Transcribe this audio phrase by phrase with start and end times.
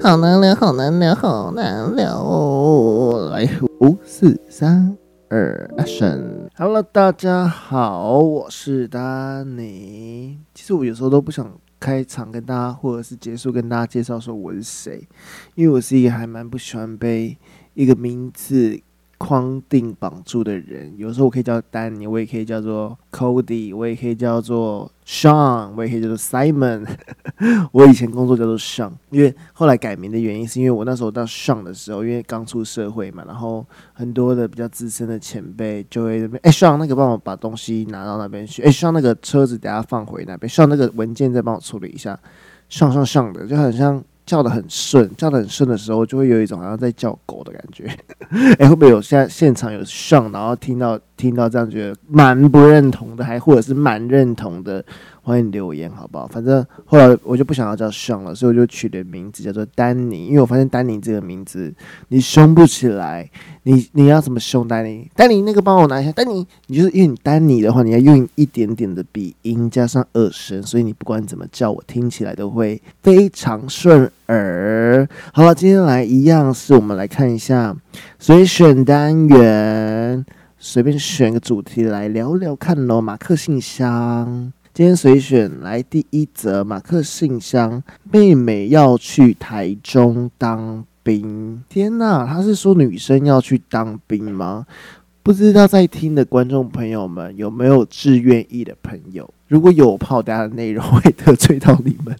[0.00, 3.30] 好难聊，好难聊，好难聊哦！
[3.32, 3.48] 来，
[3.80, 4.94] 五四三
[5.30, 10.38] 二，Action！Hello，大家好，我是丹尼。
[10.52, 11.50] 其实我有时候都不想
[11.80, 15.08] 开场跟大家，或者是结束跟大家介绍说我是谁，
[15.54, 17.38] 因为我是一个还蛮不喜欢被
[17.72, 18.78] 一个名字。
[19.18, 26.86] 框定绑住的人，有时候我可以叫丹尼，我也可以叫做 Cody，我也可以叫做 Sean，我也可以叫做 Simon。
[27.72, 42.18] 我以前工作叫做 Sean，因为后来改名的原因是因为我那时候到 Sean 的时候，因为刚出社会嘛，然后很多的比较资深的前辈就会哎、欸、Sean 那个帮我把东西拿到那边去，哎、欸、Sean 那个车子等下放回那边，Sean 那个文件再帮我处理一下
[42.68, 44.02] 上上上的就很像。
[44.26, 47.84] 叫的很顺，叫的很顺的时候，就会有一种好像在叫狗的感觉。
[48.58, 54.84] 哎、会不会有现在现场有上，然后听到听到这样，觉得蛮不认同的，还或者是蛮认同的？
[55.24, 56.26] 欢迎留言，好不好？
[56.26, 60.26] 反正后来我就不想要叫胸了，所以我就取的名字叫做丹尼。
[60.26, 61.72] 因为我发现丹尼这个名字
[62.08, 63.28] 你凶不起来，
[63.62, 65.10] 你你要怎么凶丹尼？
[65.16, 75.08] 丹尼那个帮我拿一下，丹尼，你就是因为你丹尼的话，你要用一点点的鼻音加上耳声，所以你不管怎么叫我，听起来都会非常顺耳。
[75.32, 77.74] 好了，今天来一样是我们来看一下
[78.18, 80.22] 所以选单元，
[80.58, 83.00] 随便选个主题来聊聊看喽。
[83.00, 84.52] 马克信箱。
[84.74, 87.80] 今天随选来第一则，马克信箱，
[88.10, 91.62] 妹妹要去台中当兵。
[91.68, 94.66] 天哪，他是说女生要去当兵吗？
[95.22, 99.32] 不知道在听的观众朋友们有没有志愿役的朋友？
[99.46, 102.16] 如果有炮弹的内容会得罪到你们，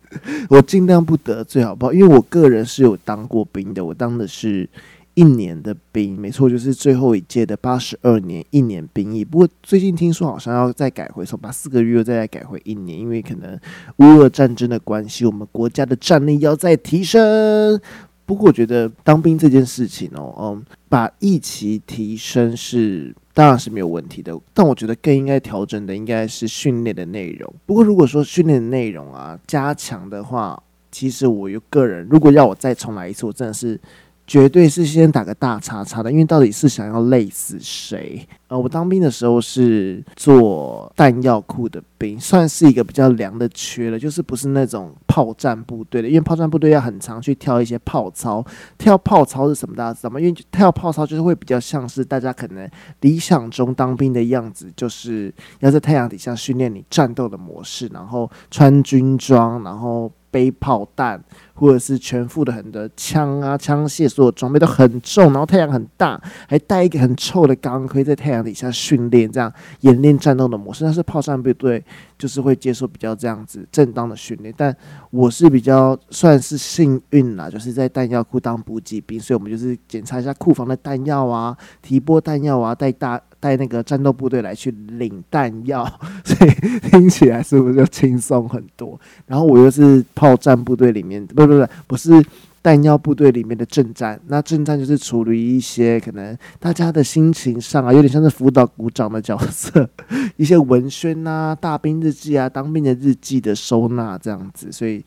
[0.49, 1.93] 我尽量不得罪好不好？
[1.93, 4.71] 因为我个人是有当过兵的，我当的是。
[5.15, 9.25] 一年的兵，没错，就是最后一届的八十二年一年兵役。
[9.25, 13.59] 不过最近听说好像要再改回，从把四个月又再改回一年，因为可能
[13.99, 17.81] 乌俄战争的关系，我们国家的战力要再提升。
[18.27, 27.55] 不过我觉得当兵这件事情哦，嗯，把役期提升是当然是没有问题的，但我觉得更应该调整的应该是训练的内容。
[27.67, 30.61] 不过如果说训练的内容啊加强的话，
[30.91, 33.81] 其实我有个人如果要我再重来一次，我真的是。
[34.27, 38.27] 绝对是先打个大叉叉的，因为到底是想要累死谁？
[38.49, 48.45] 呃，我当兵的时候是做弹药库的兵，算是一个比较凉的缺了，就是不是那种炮战部队的，因为炮战部队要很常去跳一些炮操。
[48.79, 49.77] 跳炮操是什么？
[49.77, 50.19] 大家知道吗？
[50.19, 52.69] 因为跳炮操就是会比较像是大家可能
[53.01, 60.11] 理想中当兵的样子，就是要在太阳底下训练你战斗的模式，然后穿军装，然后。
[60.35, 61.23] 背炮弹，
[61.55, 69.53] 或者是全副的很多枪啊、枪械，所有装备都很重，然后太阳很大，还带一个很臭的钢盔，在太阳底下训练，这样
[69.83, 70.83] 演练战斗的模式。
[70.83, 71.85] 但是炮战部队
[72.19, 74.53] 就是会接受比较这样子正当的训练。
[74.57, 74.77] 但
[75.11, 83.21] 我是比较算是幸运啦，就是在弹药库当补给兵，所以我们就是检查一下库房的弹药啊、提拨弹药啊、带大。
[83.45, 85.85] 带那个战斗部队来去领弹药，
[86.25, 88.99] 所 以听起来是不是就轻松很多？
[89.27, 92.25] 然后我又是炮战部队里面，不不不，不是
[92.63, 94.19] 弹药部队里面的正战。
[94.29, 99.87] 那正战就是处理一些可能大家的心情上啊，有点像是辅导鼓掌的角色，
[100.39, 104.73] 一些文宣啊、大兵日记啊、当兵的日记的收纳这样子。
[104.73, 105.05] 所以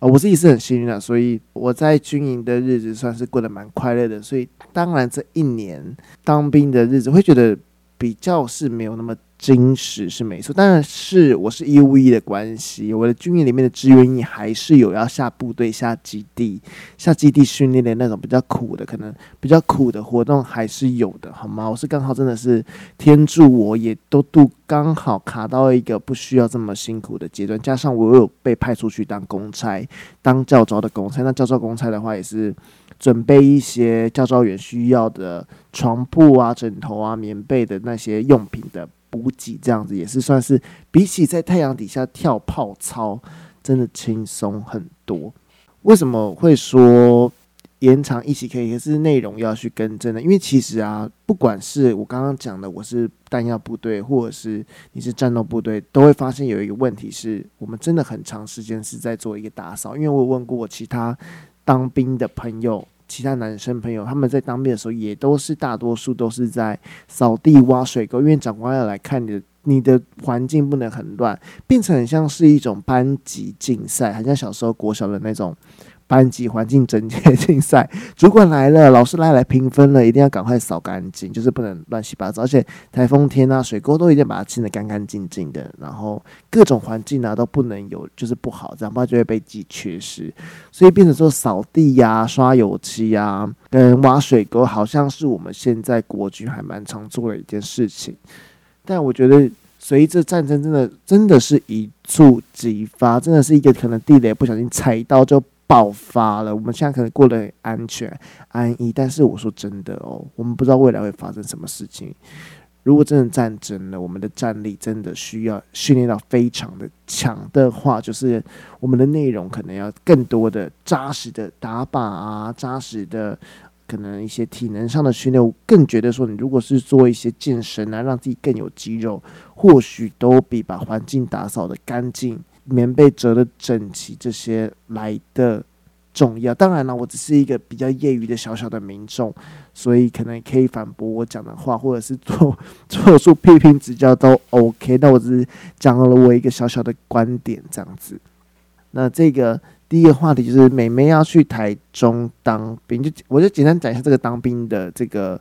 [0.00, 4.20] 呃，我自己是很幸运的，所以我在军营的日子算是过得蛮快乐的。
[4.20, 7.56] 所以当然这一年当兵的日子会觉得。
[7.98, 16.60] 比较是没有那么真实是没错，但是我是义务的关系，我的军营里面的志愿役还是有要下部队、下基地、
[16.96, 21.68] 下基地训练的那种比较苦的，可能比较苦的活动还是有的，好吗？
[21.68, 22.64] 我是刚好真的是
[22.96, 29.86] 天助我也都度刚好卡到一个不需要这么辛苦的阶段，加上我有被派出去当公差，
[30.22, 32.54] 当教招的公差，那教招公差的话也是。
[32.98, 40.60] 准备一些教招员需要的床铺啊、枕头啊、棉被的那些用品的补给，这样子也是算是
[40.90, 43.20] 比起在太阳底下跳炮操，
[43.62, 45.32] 真的轻松很多。
[45.82, 47.32] 为什么会说
[47.78, 48.72] 延长一期可以？
[48.72, 59.96] 可是内容要去更正的，因为其实啊，不管是我刚刚讲的，我是弹药部队，或者是你是战斗部队，都会发现有一个问题是，我们真的很长时间是在做一个打扫。
[59.96, 61.16] 因为我问过其他。
[61.66, 75.56] 当兵的朋友，其他男生朋友，他们在当兵的时候也都是大多数都是在扫地、挖水沟，因为长官要来看你的，你的环境不能很乱，变成很像是一种班级竞赛，很像小时候国小的那种
[76.08, 82.42] 班级环境整洁竞赛，主管来了，老师来来评分了，一定要赶快扫干净，就是不能乱七八糟。
[82.42, 90.32] 而且台风天啊，水沟都一定把它清得干干净净的，然后各种环境啊都不能有就是不好，这样不然就会被记缺失。
[90.70, 98.14] 所以变成说扫地呀、刷油漆呀、啊、跟挖水沟，好像是我们现在国军还蛮常做的一件事情。
[98.84, 99.50] 但我觉得
[99.80, 105.42] 随着战争，真的真的是一触即发，真的是一个可能地雷不小心踩到就。
[105.66, 112.14] 爆发了，我们现在可能过得很安全安逸，但是我说真的哦，我们不知道未来会发生什么事情。
[112.84, 118.40] 如果真的战争了，我们的战力真的需要训练到非常的强的话，就是
[118.78, 123.36] 我们的内容可能要更多的扎实的打靶啊，扎实的
[123.88, 125.44] 可能一些体能上的训练。
[125.44, 129.20] 我更觉得说，你如果是做一些健身啊，让自己更有肌肉，
[129.56, 132.40] 或许都比把环境打扫得干净。
[132.66, 135.64] 棉被折得整齐，这些来的
[136.12, 136.54] 重要。
[136.54, 139.34] 当然了，我只是一个比较业余的小小的民众，
[139.72, 142.56] 所以可能可以反驳我讲的话，或者是做
[142.88, 144.98] 做出批评指教都 OK。
[144.98, 145.48] 那我只是
[145.78, 148.18] 讲了我一个小小的观点，这样子。
[148.90, 155.40] 那这个第一个话题就是美眉要去台中当兵，就我就简单讲一下这个当兵的这个。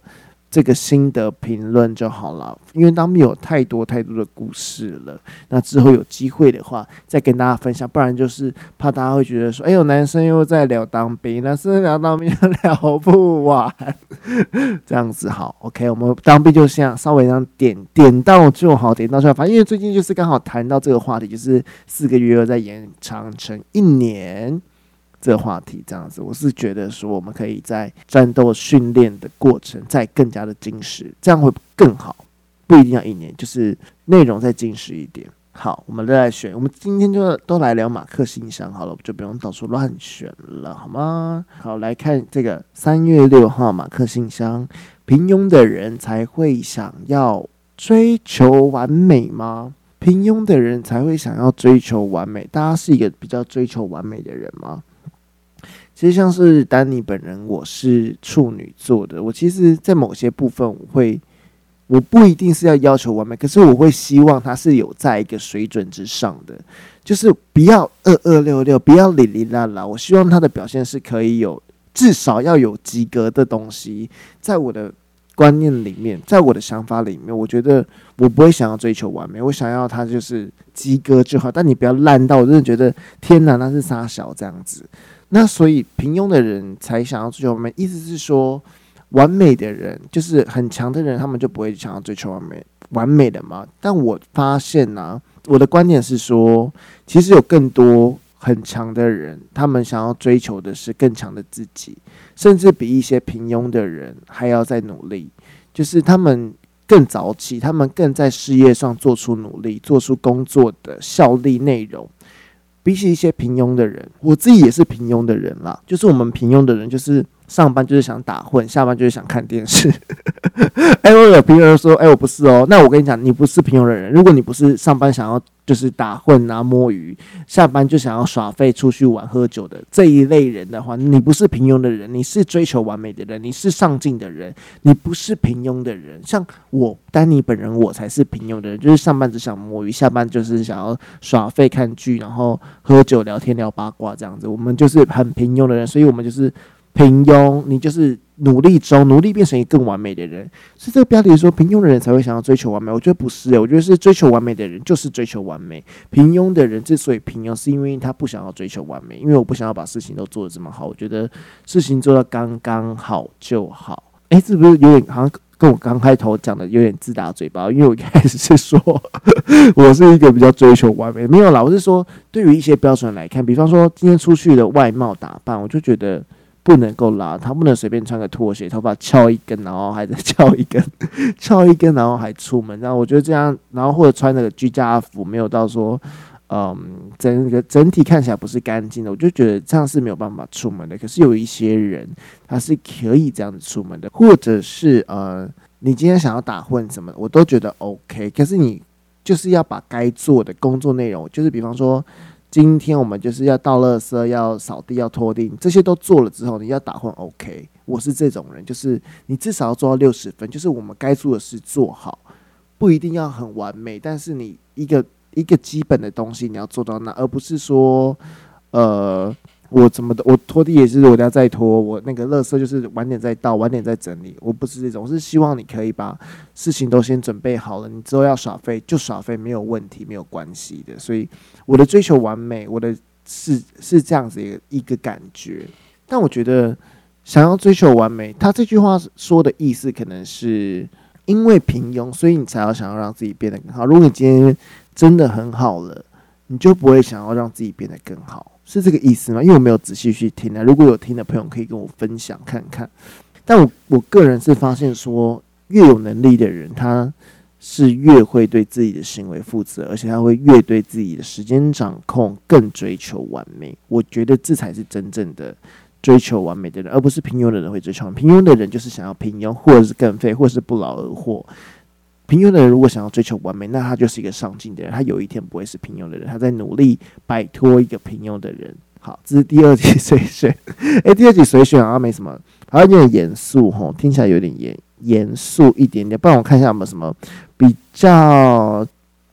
[0.55, 5.19] 这个心得评论就好了，因为当兵有太多太多的故事了。
[5.49, 7.85] 那之后有机会的话，再跟大家分享。
[7.89, 13.69] 不然就是怕大家会觉得说：“哎呦，男生又在聊当兵，男生聊当兵聊不完。”
[14.87, 15.89] 这样子好，OK。
[15.91, 19.33] 我们当兵就像稍微这样点点到就好，点到就好。
[19.33, 24.61] 反正因为最近就是刚好谈到这个话题，就是四个月又在延长成一年。
[25.25, 32.15] 这话题这样子，我是觉得说，我们可以在战斗训练的过程再更加的精实，这样会更好。
[32.67, 33.75] 不一定要一年，就是
[34.05, 35.27] 内容再精实一点。
[35.51, 41.43] 好，我们都来选，我们今天就都来聊马克信箱好了，我们就不用到处乱选了，好吗？
[41.59, 44.67] 好，来看这个三月六号马克信箱，
[45.05, 47.43] 平庸的人才会想要
[47.75, 49.73] 追求完美吗？
[49.97, 52.47] 平庸的人才会想要追求完美？
[52.51, 54.83] 大家是一个比较追求完美的人吗？
[55.95, 59.23] 其实像是丹尼本人，我是处女座的。
[59.23, 61.17] 我其实，在某些部分，我会，
[61.87, 66.53] 我不一定是要要求完美，可是我会希望他是有在一个水准之上的，
[67.01, 69.87] 就是不要二二六六，不要哩哩啦啦。
[69.87, 71.63] 我希望他的表现是可以有
[71.93, 74.09] 至少要有及格的东西，
[74.41, 74.93] 在我的
[75.33, 77.85] 观念里面，在我的想法里面，我觉得
[78.17, 81.49] 我不会想要追求完美，我想要他就是及格就好。
[81.49, 84.83] 但你不要烂到我真的觉得天哪，那是傻小这样子。
[85.35, 88.61] 那所以平庸的人才想要追求完美，意思是说，
[89.09, 93.67] 完美的人就是很强的人，他们就不会想要追求完美，完美的嘛。
[93.81, 96.71] 但我发现呢、我的观点是说，
[97.05, 101.97] 其实有更多很强的人，他们想要追求的是更强的自己，
[102.37, 105.27] 甚至比一些平庸的人还要再努力，
[105.73, 106.53] 就是他们
[106.87, 112.09] 更早起，他们更在事业上做出努力，做出工作的效力内容。
[112.85, 115.75] 比起一些平庸的人，我自己也是平庸的人啦。
[115.87, 119.91] 就是我们平庸的人，就是上班就是想打混，下班就是想看电视。
[121.01, 122.63] 哎，我有平庸人说，哎，我不是哦。
[122.69, 124.13] 那我跟你讲，你不是平庸的人。
[124.13, 127.17] 如果你不是上班想要就是打混啊摸鱼，
[127.47, 134.53] 下班就想要耍废出去玩喝酒的这一类人的话，你不是平庸的人，你是追求完美的人，你是上进的人，
[134.83, 136.21] 你不是平庸的人。
[136.23, 144.47] 像我丹尼本人，我才是平庸的人，就是上班只想摸鱼，下班就是想要耍废看剧，然后喝酒聊天聊八卦这样子。
[144.47, 146.53] 我们就是很平庸的人，所以我们就是。
[146.97, 150.49] 平庸，你就是努力中努力变成一个更完美的人。
[150.75, 155.83] 所以这个标题说平庸的人才会想要追求完美，我觉得不是诶，我觉得是追求完美的人就是追求完美。
[156.09, 160.85] 平庸的人之所以平庸，是因为他不想要追求完美，因为我不想要把事情都做得这么好。
[160.85, 161.29] 我觉得
[161.65, 164.11] 事情做到刚刚好就好。
[164.29, 167.71] 诶，是不是有点好像跟我刚开头讲的有点自打嘴巴？
[167.71, 168.77] 因为我一开始是说
[169.75, 176.21] 我是一个比较追求完美，没有啦，我是说对于一些标准来看，比方说今天出去的外貌打扮，我就觉得。
[176.65, 180.83] 不能够邋遢，不能随便穿个拖鞋，头发翘一根，然后还在翘一根，
[181.37, 182.79] 翘一根，然后还出门。
[182.79, 186.01] 然后我觉得这样，然后或者穿那个居家服，没有到说，
[186.49, 186.75] 嗯，
[187.19, 190.97] 整个整体看起来不是干净的，我就觉得这样是没有办法出门的。
[190.97, 192.09] 可是有一些人，
[192.47, 198.31] 他是可以这样子出门的，或者是呃，你今天想要打混什么，我都觉得 OK。
[198.31, 198.81] 可是你
[199.23, 202.03] 就是要把该做的工作内容，就是比方说。
[202.55, 207.67] 今天我们就是要倒垃圾，要扫地，要拖地，这些都做了之后，你要打混 OK。
[207.83, 212.17] 我是这种人，就是你至少要做到六十分，就是我们该做的事做好，
[212.77, 218.17] 不一定要很完美，但是你一个一个基本的东西你要做到那，而不是说，
[218.71, 219.35] 呃，
[219.77, 224.33] 我怎么的，我拖地也是我家再拖，我那个垃圾就是晚点再倒，晚点再整理。
[224.39, 226.17] 我不是这种，我是希望你可以把
[226.53, 230.97] 事情都先准备好了，你之后要耍废就耍废，没有问题，没有关系的。
[230.97, 231.27] 所以
[231.65, 232.95] 我的追求完美，我的
[233.27, 235.67] 是是这样子一个一个感觉。
[236.07, 236.77] 但我觉得
[237.25, 240.87] 想要追求完美，他这句话说的意思可能是
[241.25, 243.85] 因为平庸，所以你才要想要让自己变得更好。
[243.85, 244.55] 如果你今天
[244.95, 246.05] 真的很好了，
[246.47, 248.53] 你就不会想要让自己变得更好。
[248.65, 249.41] 是这个意思吗？
[249.41, 250.63] 因为我没有仔细去听啊。
[250.63, 252.89] 如果有听的朋友，可以跟我分享看看。
[253.45, 257.13] 但我我个人是发现说，越有能力的人，他
[257.59, 263.77] 是越会对自己的行为负责，而且他会越对自己的时间掌控更追求完美。
[263.87, 265.55] 我觉得这才是真正的
[266.01, 268.09] 追求完美的人，而不是平庸的人会追求。
[268.11, 271.45] 平庸的人就是想要平庸，或者是更废，或者是不劳而获。
[272.27, 274.91] 平庸的人如果想要追求完美，那他就是一个上进的人。
[274.91, 278.75] 他有一天不会是平庸的人，他在努力摆脱一个平庸的人。
[278.99, 280.55] 好，这是第二集随选。
[281.05, 282.35] 诶、第二集随选好像没什么，
[282.69, 286.19] 好像有点严肃吼，听起来有点严严肃一点点。
[286.19, 287.15] 不然我看一下有没有什么
[287.55, 288.85] 比较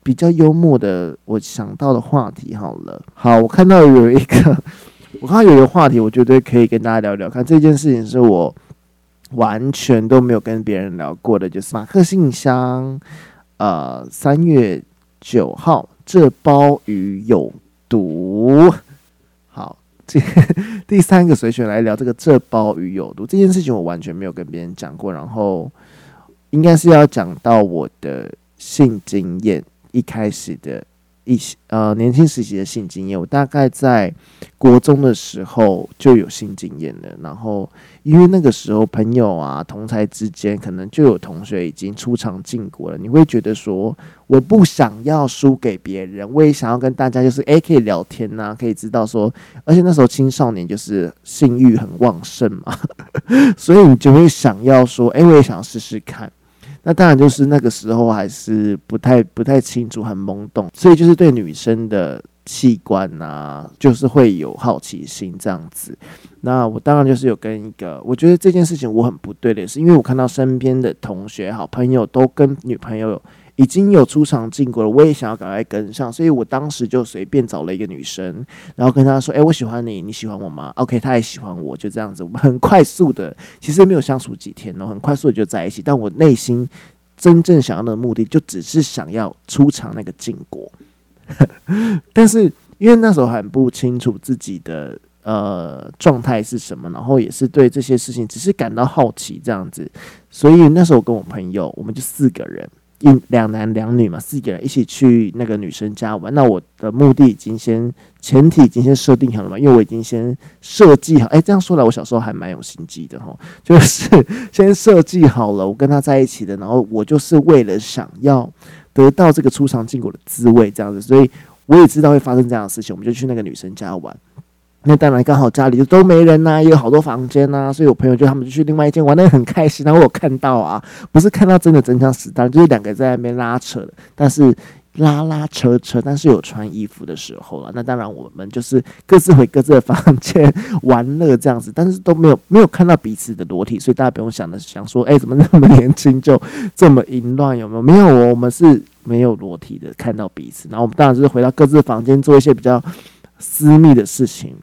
[0.02, 3.02] 比较幽默的，我想到的话题好了。
[3.14, 4.56] 好，我看到有一个，
[5.20, 7.42] 我看到有一个话题，我觉得可以跟大家聊聊看。
[7.42, 8.54] 这件事情是我。
[9.34, 13.00] 完全都没有跟别人聊过的，就是马克信箱，
[13.56, 14.82] 呃，三月
[15.20, 17.52] 九号，这包鱼有
[17.88, 18.72] 毒。
[19.48, 20.20] 好，这
[20.86, 25.12] 第三个随选来聊这个这包鱼有毒这件事情，我完全没有跟别人讲过。
[25.12, 25.70] 然后，
[26.50, 29.62] 应该是要讲到我的性经验，
[29.92, 30.84] 一开始的。
[31.24, 34.12] 一些呃年轻时期的性经验，我大概在
[34.58, 37.08] 国中的时候就有性经验了。
[37.22, 37.68] 然后
[38.02, 42.98] 因为那个时候朋友啊同侪之间，可能就有同学已经出场进国了。
[42.98, 49.32] 你会觉得说，我不想要输给别人，我也想要跟大家就是诶可以聊天呐、可以知道说，
[49.64, 52.76] 而且那时候青少年就是性欲很旺盛嘛，
[53.56, 56.30] 所以你就会想要说，诶我也想试试看。
[56.82, 65.96] 那当然就是那个时候还是不太不太清楚，很懵懂，所以就是对女生的器官啊，就是会有好奇心这样子。
[66.40, 73.20] 那我当然就是有跟一个，我觉得这件事情我很不对的，是因为我看到身边的同学、好朋友都跟女朋友。
[73.56, 78.44] 已经有出场进过了，我也想要赶快跟上，所以我当时就随便找了一个女生，
[78.74, 85.82] 然后跟她说：“哎，我喜欢你，你喜欢我吗？”OK，她也喜欢我，就这样子，我们 很快速的，其实没有相处几天哦，很快速的就在一起。
[85.82, 86.66] 但我内心
[87.16, 90.72] 真正想要的目的，就只是想要出场那个禁果。
[92.12, 99.88] 但是因为那时候很不清楚自己的呃状态是什么，然后也是对这些事情只是感到好奇这样子，
[100.30, 102.66] 所以那时候我跟我朋友，我们就四个人。
[103.02, 106.32] 一两男两女嘛，四个人一起去那个女生家玩。
[106.32, 111.26] 那我的目的已经先前提已经先设定好了嘛，因为我已经先设计好。
[111.26, 114.08] 哎、这样说来，我小时候还蛮有心机的哈， 就是
[114.52, 118.48] 先设计好了我跟他在一起的，然后我就是为了想要
[118.92, 121.30] 得到这个出场禁果的滋味，这样子，所以
[121.66, 124.16] 我也知道会发生这样的事情，我们就去那个女生家玩。
[124.84, 129.84] 那当然刚好家里就都没人呐、也有好多房间呐、所以我朋友就他们就去另外一间玩得很开心。
[129.84, 134.54] 然后我看到啊，不是看到真的真枪实弹，就是两个在那边拉扯，但是
[134.96, 137.70] 拉拉扯扯，但是有穿衣服的时候了。
[137.74, 146.40] 那当然我们就是各自回各自的房间玩乐这样子，但是都没有没有看到彼此的裸体，所以大家不用想的想说，哎、怎么那么年轻就
[146.74, 147.56] 这么淫乱？
[147.56, 147.82] 有没有？
[147.82, 150.68] 没有哦，我们是没有裸体的看到彼此。
[150.68, 152.82] 然后我们当然就是回到各自的房间做一些比较
[153.38, 154.54] 私密的事情。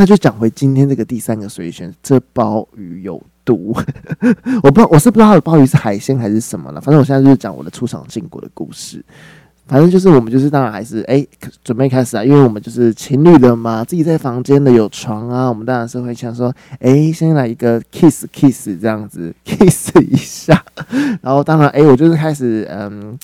[0.00, 3.76] 那就讲回今天这个第三个随选，这鲍鱼有毒。
[4.64, 6.80] 我不知道，我是不知道它的鲍鱼是海鲜还是什么了。
[6.80, 9.04] 反正我现在就是讲我的出场禁果的故事。
[9.66, 11.22] 反正就是我们就是当然还是哎、
[11.62, 20.64] 准备开始啊，因为我们就是情侣的嘛，自己在房间的有床啊，我们当然是会想说，哎、先来一个 kiss kiss 这样子 kiss 一下。
[21.20, 23.18] 然后当然哎、我就是开始嗯。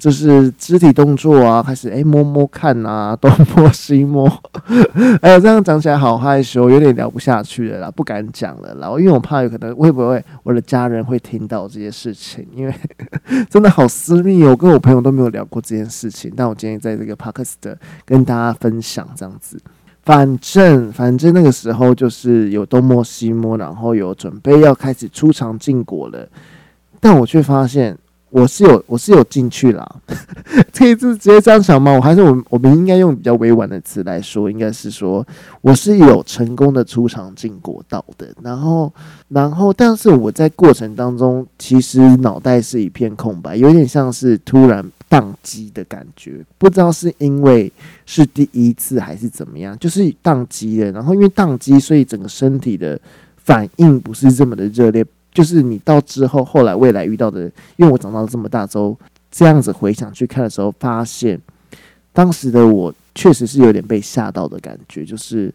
[0.00, 4.26] 就是肢体动作啊，开始诶、欸、摸摸看啊，东摸西摸，
[5.20, 8.88] 哎呀，这样讲起来好害羞，有点聊不下去了啦，不敢讲了啦。
[8.98, 12.74] 因为我怕有可能会不会我的家人会听到这些事情，因为
[13.50, 16.32] 真的好私密哦，我跟我朋友都没有聊过这件事情。
[16.34, 17.76] 但我今天在这个 podcast
[18.06, 19.60] 跟大家分享这样子，
[20.02, 26.26] 反正反正那个时候就是有东摸西摸，然后有准备要开始出场禁果了，
[26.98, 27.98] 但我却发现。
[28.30, 29.96] 我是有我是有进去啦，
[30.72, 31.92] 这一次直接这样想吗？
[31.92, 35.26] 我还是我我们应该用比较委婉的词来说，应该是说
[35.60, 38.28] 我是有成功的出场进国道的。
[38.42, 38.92] 然后
[39.28, 47.72] 然后，但是我在过程当中其实脑袋是一片空白，有点像是突然宕机的感觉，不知道是因为
[48.06, 50.92] 是第一次还是怎么样，就是宕机了。
[50.92, 52.98] 然后因为宕机，所以整个身体的
[53.36, 55.04] 反应不是这么的热烈。
[55.32, 57.42] 就是你到之后，后来未来遇到的，
[57.76, 58.96] 因为我长到了这么大之后，
[59.30, 61.40] 这样子回想去看的时候，发现
[62.12, 65.52] 当时的我确实是有点被吓到的感觉，就是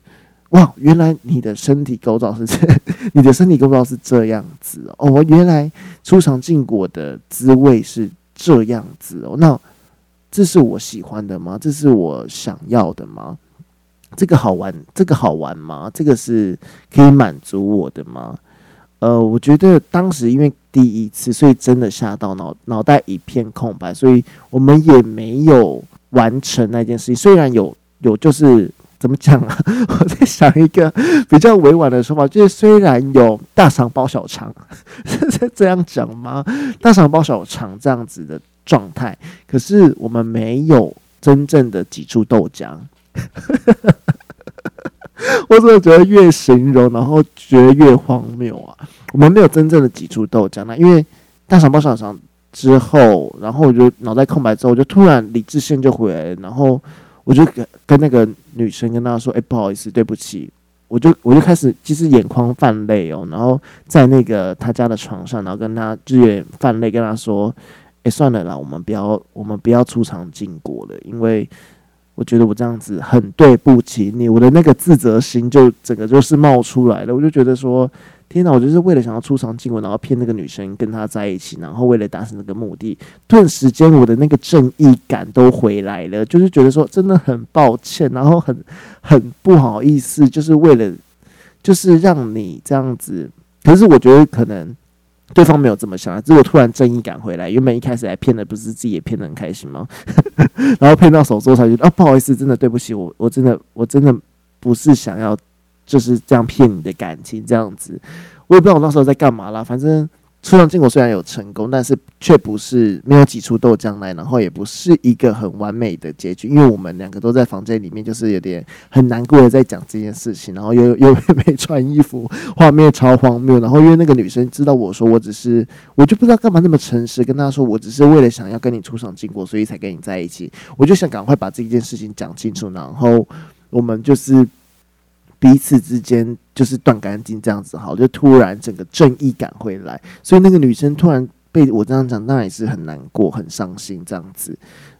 [0.49, 2.57] 哇，原来你的身体构造是这，
[3.13, 5.69] 你的身体构造是这样子哦，我原来
[6.03, 9.59] 出场禁果的滋味是这样子哦，那
[10.31, 11.57] 这是我喜欢的吗？
[11.59, 13.37] 这是我想要的吗？
[14.15, 15.91] 这个好玩，这个好玩吗？
[15.93, 16.57] 这个是
[16.93, 18.37] 可以满足我的吗？
[19.05, 27.15] 呃，我觉得当时因为第一次，所以真的吓到脑脑袋一片空白，所以我们也没有完成那件事情。
[27.15, 29.55] 虽然有有，就是怎么讲啊？
[29.87, 30.91] 我在想一个
[31.29, 34.51] 比较委婉的说法，就是虽然有大肠包小肠，
[35.05, 36.43] 是这样讲吗？
[36.81, 42.75] 大肠包小肠这样子的状态，可是我们没有真正的挤出豆浆。
[45.47, 48.75] 我真的觉得越形容，然后觉得越荒谬啊！
[49.15, 51.03] 我们没有真正的挤出豆浆，那因为
[51.47, 52.19] 大肠包小肠
[52.51, 56.81] 之后，然后我就脑袋空白之后，我就突然理智线就回来了，然后
[57.23, 60.49] 我就跟跟那个女生跟她说：“哎、不好意思，对不起。”
[60.89, 63.57] 我就我就开始其实眼眶泛泪哦，然后
[63.87, 67.55] 在那个她家的床上，然后跟她就眼泛泪，跟她说
[68.03, 71.49] ：“哎、算了啦，我们不要我们不要出场禁果了，因为。”
[72.17, 77.13] 我觉得我这样子很对不起你，我的那个自责心就整个就是冒出来了。
[77.13, 77.91] 我就觉得说，
[78.35, 78.51] 天哪！
[78.51, 86.25] 我就是为了想要出场进我，然后骗那个女生跟她在一起，然后为了达成这个目的，顿时间我的那个正义感都回来了。
[86.25, 88.55] 就是觉得说，真的很抱歉，然后很
[88.99, 90.93] 很不好意思，就是为了
[91.63, 93.29] 就是让你这样子。
[93.63, 94.75] 可是我觉得可能。
[95.33, 99.87] 对方没有这么想啊，结果突然正义感回来，原本一开始来骗的不是自己也骗得很开心吗？
[100.79, 104.15] 然后骗到手之后才觉得啊，不好意思，真的对不起，我我真的我真的
[104.59, 105.35] 不是想要
[105.85, 107.99] 就是这样骗你的感情这样子，
[108.47, 110.09] 我也不知道我那时候在干嘛啦，反正。
[110.45, 123.59] 出场禁果虽然有成功，但是却不是没有挤出豆浆来，然后也不是一个很完美的结局，因为我们两个都在房间里面，就是有点很难过的在讲这件事情，然后又 又没穿衣服，画面超荒谬。
[123.59, 130.51] 然后因为那个女生知道我说我只是，我就不知道干嘛那么诚实跟她说，我只是为了想要跟你出场禁果，所以才跟你在一起。
[130.77, 133.27] 我就想赶快把这件事情讲清楚，然后
[133.71, 134.47] 我们就是。
[135.39, 144.57] 彼此之间就是断干净这样子，好，就突然整个正义感回来，所以那个女生突然被我这样讲，那也是很难过、很伤心这样子。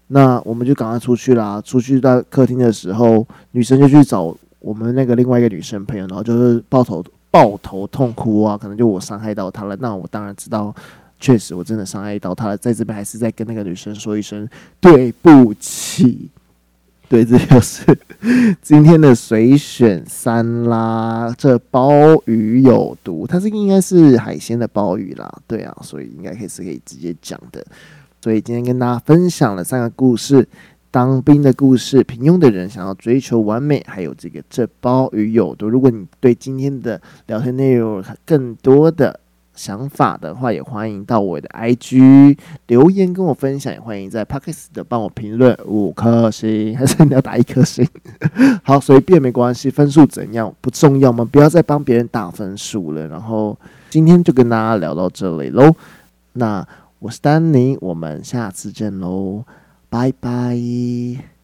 [0.08, 1.60] 那我们就赶快出去啦。
[1.62, 9.76] 出去到客厅的时候，女生就去找我们那个另外一个女生朋友，然后就是抱头抱头痛哭啊，可能就我伤害到她了。
[9.78, 10.74] 那我当然知道，
[11.20, 14.48] 确实我真的伤害到她了，在这边还是再跟那个女生说一声
[14.80, 16.30] 对不起。
[17.08, 17.86] 对，这就是
[18.62, 21.34] 今天的随选三啦。
[21.38, 21.92] 这鲍
[22.26, 25.32] 鱼有毒，它是应该是海鲜的鲍鱼啦。
[25.48, 27.64] 对啊，所以应该可以是可以直接讲的。
[28.22, 30.48] 所以今天跟大家分享了三个故事：
[30.90, 35.70] 当兵的故事、平庸的人想要追求完美，还有这个这鲍鱼有毒。
[35.70, 39.20] 如果你对今天的聊天内容更多的，
[39.56, 42.38] 想法的话，也欢迎到我的 IG
[42.68, 47.88] 留言跟我分享，也欢迎在 Podcast 的帮我评论五颗星，还是你要打一颗星？
[48.64, 51.24] 好，随便没关系，分数怎样不重要吗？
[51.24, 53.08] 不要再帮别人打分数了。
[53.08, 53.58] 然后
[53.90, 55.74] 今天就跟大家聊到这里喽，
[56.34, 56.68] 那
[57.00, 59.44] 我是丹尼，我们下次见喽，
[59.90, 61.35] 拜拜。